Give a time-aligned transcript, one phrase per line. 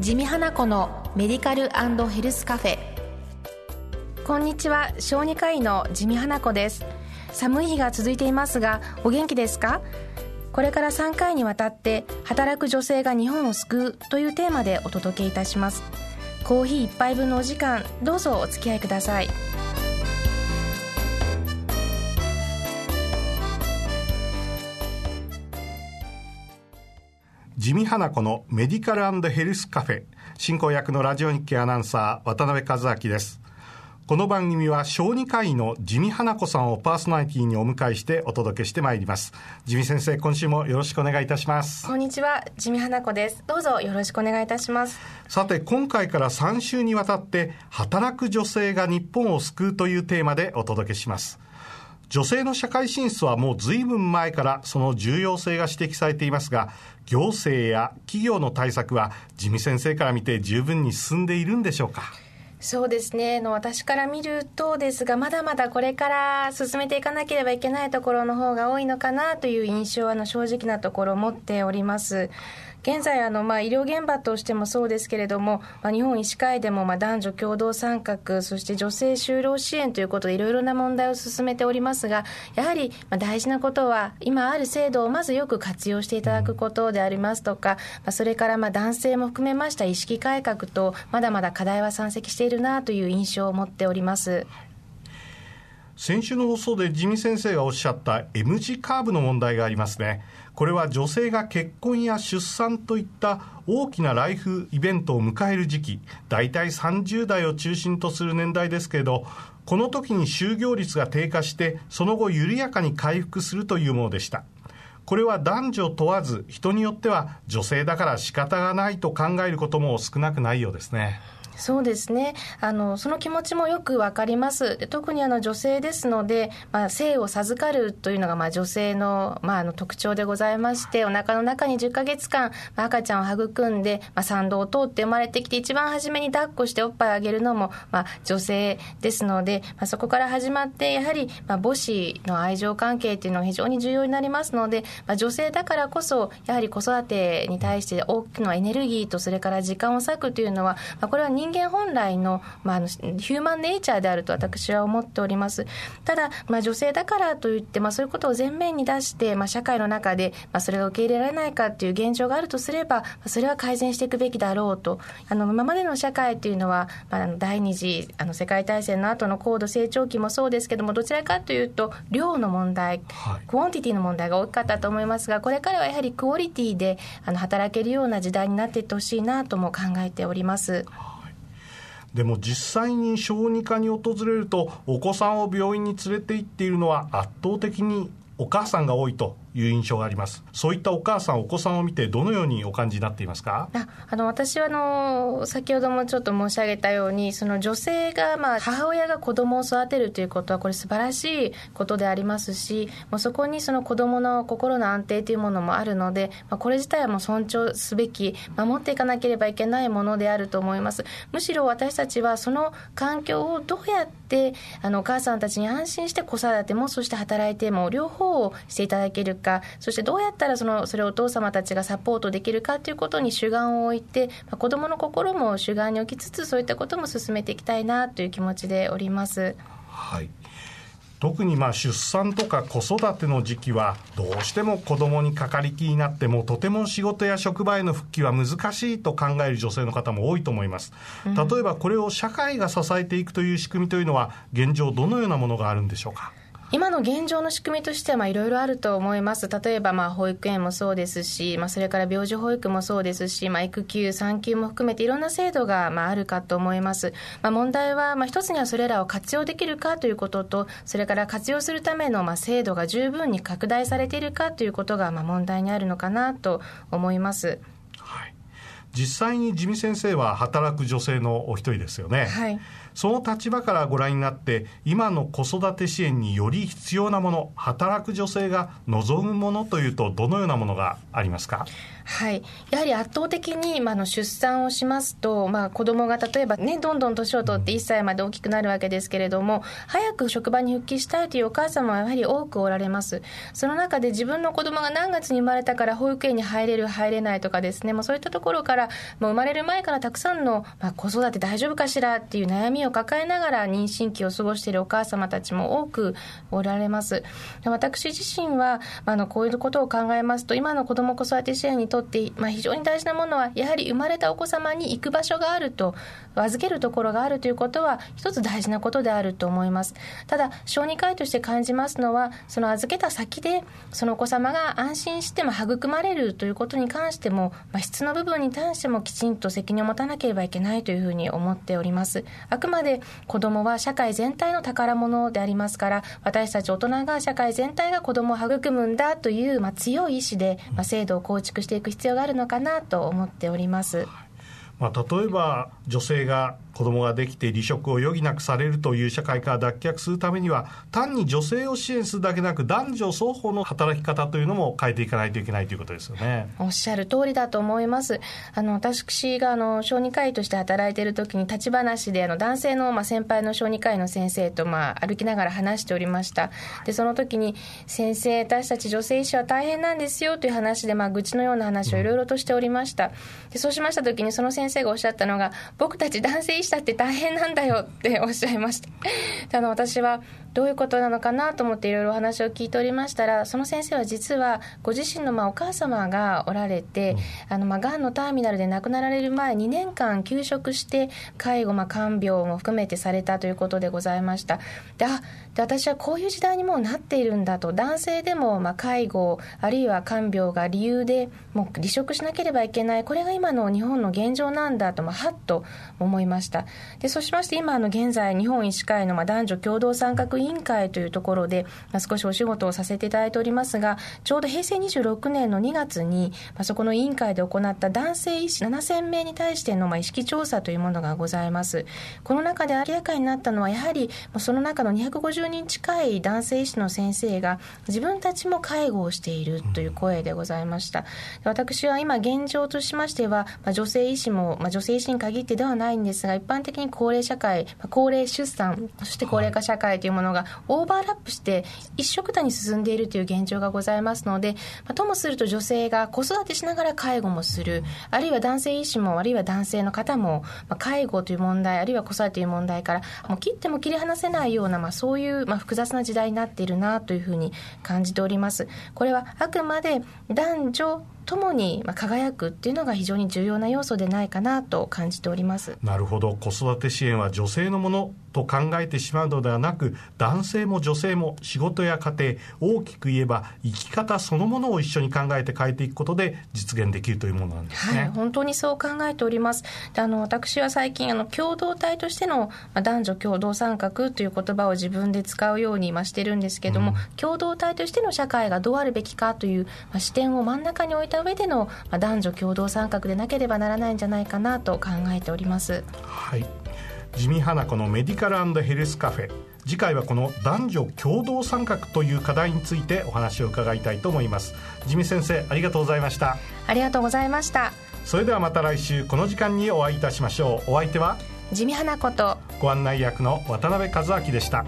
[0.00, 1.68] 地味花子のメディカル
[2.08, 2.78] ヘルスカフェ。
[4.24, 4.94] こんにちは。
[4.98, 6.86] 小児科医の地味花子です。
[7.32, 9.82] 寒い日が続いていますがお元気ですか？
[10.52, 15.82] これから3回にわたって働く女性が日本を救うというテーマでお届けいたします。
[16.44, 19.28] コーヒー1杯分のお時間どうぞお付き合いください。
[27.60, 30.02] 地味花子のメディカルヘルスカフェ
[30.38, 33.38] 進行役のラジオ日記アナウンサー渡辺和明です。
[34.06, 39.34] この番組は小児科医の地味花子さんをパーソナリティにお迎えしてお届けしてまいります。
[39.66, 41.86] 地味先生今週もよろしくお願いいたします。
[41.86, 43.44] こんにちは地味花子です。
[43.46, 44.98] どうぞよろしくお願いいたします。
[45.28, 51.38] さて今回から3週にわたって働く女性が日本を救うというテーマでお届けします
[52.10, 56.70] 女性の社会進出はもう随分前からその重要性が指摘されていますが
[57.06, 62.02] 行政や企業の対策は地味先生から見て十分に進んでいるんでしょうか？
[62.58, 72.28] そうですねの私から見るとですがまだまだこれから進めていかなければいけないところの方が多いのかなという印象はの正直なところを持っております。
[72.82, 94.46] 現在あの、まあ、医療現場としてもそうですけれども、まあ、日本医師会でも、まあ、男女共同参画そして女性就労支援ということでいろいろな問題を進めておりますがやはり、まあ、大事なことは今ある制度をまずよく活用していただくことでありますとか、まあ、それからまあ男性も含めました意識改革とまだまだ課題は山積しているなという印象を持っております。
[96.00, 100.24] 先週の放送で地味先生がおっしゃった M 字カーブの問題がありますね。
[100.54, 109.26] これは女性が結婚や出産といった大きなライフイベントを迎える時期、大体30代を中心とする年代ですけれど、
[109.66, 114.44] この時に就業率が低下して、その後緩やかに回復するというものでした。
[115.04, 121.20] これは男女問わず、人によっては女性だから仕方がないと考えることも少なくないようですね。
[121.60, 122.34] そうですね。
[122.60, 124.86] あのその気持ちもよくわかります。
[124.88, 155.66] 特にあの女性ですので、まあ、性を授かるというのがまあ女性の,、まあ、あの特徴でございましてお腹の中に10か月間、まあ、赤ちゃんを育んで、まあ、産道を通って生まれてきて一番初めに抱っこしておっぱいあげるのも、まあ、女性ですので、まあ、そこから始まってやはり、まあ、母子の愛情関係というのは非常に重要になりますので、まあ、女性だからこそやはり子育てに対して多くのエネルギーとそれから時間を割くというのは、まあ、これは人人間本来の,、まあ、あの human nature であると私は思っております。
[156.04, 165.00] ただ、まあ、女性だからといって、まあ、そういうことを前面に出して、まあ、社会の中で、まあ、それが受け入れられないかという現状があるとすればそれは改善していくべきだろうと。
[165.28, 180.84] あの今までの社会というのは、まあ、第二次あの世界大戦の後の高度成長期もそうですけどもどちらかというと量の問題、はい、 quantity の問題が大きかったと思いますがこれからはやはりクオリティであの働けるような時代になっていってほしいなとも考えております。
[182.14, 190.44] でも実際に小児科に訪れるとお子さんを病院に連れて行っているのは圧倒的にお母さんが多いという印象があります。
[190.52, 193.68] そういったお母さんお子さんを見てどのようにお感じになっていますか？
[194.08, 211.04] あの私はあの先ほどもちょっと申し上げたようにその女性が、まあ、母親が子供を育てるということはこれ素晴らしいことでありますしもうそこにその子供の心の安定というものもあるので、まあ、これ自体はもう尊重すべき守っていかなければいけないものであると思います。
[211.32, 229.56] むしろ私たちはその環境をどうやってあのお母さんたちに安心して子育てもそして働いても両方をしていただけるかそしてどうやったらそのそれをお父様たちがサポートできるかということに主眼を置いて、まあ、子どもの心も主眼に置きつつそういったことも進めていきたいなという気持ちでおります。
[229.88, 230.30] はい。
[231.18, 240.94] 特にまあ出産とか子育ての時期はどうしても子供にかかりきになってもとても仕事や職場への復帰は難しいと考える女性の方も多いと思います。
[241.26, 246.32] 例えばこれを社会が支えていくという仕組みというのは現状どのようなものがあるんでしょうか？
[246.72, 249.48] 今の現状の仕組みとしてはいろいろあると思います。
[249.48, 257.12] 例えばまあ保育園もそうですし、まあ、それから病児保育もそうですし、まあ、育休、産休も含めていろんな制度がまああるかと思います。
[257.42, 266.60] まあ、問題はまあ一つにはそれらを活用できるかということと、それから活用するためのまあ制度が十分に拡大されているかということがまあ問題にあるのかなと
[266.92, 267.58] 思います。
[267.98, 268.34] はい
[268.92, 272.26] 実際に地味先生は働く女性のお一人ですよね。
[272.26, 272.60] はい、
[272.94, 281.66] その立場からご覧になって今の子育て支援により必要なもの働く女性が望むものというとどのようなものがありますか？
[282.04, 293.22] はい、やはり圧倒的に、まあ、の出産をしますと、まあ、子供が例えば、ね、どんどん年を取って1歳まで大きくなるわけですけれども、早く職場に復帰したいというお母様はやはり多くおられます。
[293.52, 298.88] その中で自分の子供が何月に生まれたから保育園に入れる、入れないとかですね、もうそういったところから、
[299.20, 306.14] もう生まれる前からたくさんの、まあ、子育て大丈夫かしらっていう悩みを抱えながら妊娠期を過ごしているお母様たちも多く
[306.50, 307.22] おられます。
[307.64, 315.94] 私自身は、あのこういうことを考えますと、今の子ども子育て支援にとって、まあ、非常に大事なものは、やはり生まれたお子様に行く場所があると、
[316.34, 319.94] 預けるところがあるということは、一つ大事なことであると思います。
[320.26, 332.24] ただ、小児科医として感じますのは、その預けた先で、そのお子様が安心しても育まれるということに関しても、まあ、質の部分に対してもきちんと責任を持たなければいけないというふうに思っております。
[332.48, 344.06] あくまで子供は社会全体の宝物でありますから、私たち大人が社会全体が子供を育むんだという、まあ、強い意志で、まあ、制度を構築していく必要があるのかなと思っております。
[344.78, 356.48] まあ、例えば女性が子供ができて離職を余儀なくされるという社会から脱却するためには単に女性を支援するだけなく男女双方の働き方というのも変えていかないといけないということですよね。
[356.58, 358.20] おっしゃる通りだと思います
[358.54, 366.50] あの私があの小児科医として働いている時に立ち話であの男性の、まあ、先輩の小児科医の先生と、まあ、歩きながら話しておりました。
[366.84, 367.54] でその時に
[367.86, 373.10] 先生私たち女性医師は大変なんですよという話で、まあ、愚痴のような話をいろいろとしておりました。
[373.50, 379.58] でそうしました時にその先生がおっしゃったのが僕たち男性医師だって大変なんだよっておっしゃいました。
[379.58, 380.22] あの私は
[380.54, 387.16] どういうことなのかなと思っていろいろお話を聞いておりましたらその先生は実はご自身のまあお母様がおられて、
[387.48, 394.58] うん、あのまあがんのターミナルで亡くなられる前2年間休職して介護まあ看病も含めてされたということでございました。
[394.98, 395.22] であ
[395.54, 397.72] で私はこういう時代にもうなっているんだと。
[397.72, 403.04] 男性でもまあ介護あるいは看病が理由でもう離職しなければいけない。
[403.04, 405.64] これが今の日本の現状なんだとまあはっと
[405.98, 406.66] 思いました。
[407.00, 421.84] でそうしまして今の現在日本医師会のまあ男女共同参画委員会というところで、まあ、少しお仕事をさせていただいておりますが、ちょうど平成26年の2月に、まあ、そこの委員会で行った男性医師7000名に対してのまあ意識調査というものがございます。
[422.24, 427.58] この中で明らかになったのは、やはりその中の250人近い男性医師の先生が
[427.88, 431.04] 自分たちも介護をしているという声でございました。
[431.44, 441.64] 私は今現状としましては、まあ、女性医師も、まあ、女性医師に限ってではないんですが、一般的に高齢社会、まあ、高齢出産、そして高齢化社会というもののがオーバーラップして
[441.96, 444.54] 一緒くたに進んでいるという現状がございますので、
[444.84, 457.52] まあ、ともすると女性が子育てしながら介護もするあるいは男性医師もあるいは男性の方も、まあ、介護という問題あるいは子育てという問題からもう切っても切り離せないような、まあ、そういう、まあ、複雑な時代になっているなというふうに
[457.82, 458.66] 感じております。
[458.94, 460.00] これはあくまで
[460.30, 465.76] 男女ともに輝くっていうのが非常に重要な要素でないかなと感じております。
[465.82, 466.36] なるほど。
[466.36, 479.64] 子育て支援は女性のものと考えてしまうのではなく男性も女性も仕事や家庭大きく言えば生き方そのものを一緒に考えて変えていくことで実現できるというものなんですね、はい、本当にそう考えております。
[479.94, 495.84] であの私は最近あの共同体としての、まあ、男女共同参画という言葉を自分で使うようにましてるんですけども、うん、共同体としての社会がどうあるべきかという、まあ、視点を真ん中に置いた上での、まあ、男女共同参画でなければならないんじゃないかなと考えております。
[496.02, 496.46] はい。
[497.16, 499.30] 地味花子のメディカルヘルスカフェ。
[499.66, 504.54] 次回はこの男女共同参画という課題についてお話を伺いたいと思います。
[504.86, 506.38] 地味先生ありがとうございました。
[506.66, 507.72] ありがとうございました。
[508.04, 510.70] それではまた来週この時間にお会いいたしましょう。
[510.72, 511.18] お相手は？
[511.52, 512.38] 地味花子と。
[512.60, 514.64] ご案内役の渡辺和明でした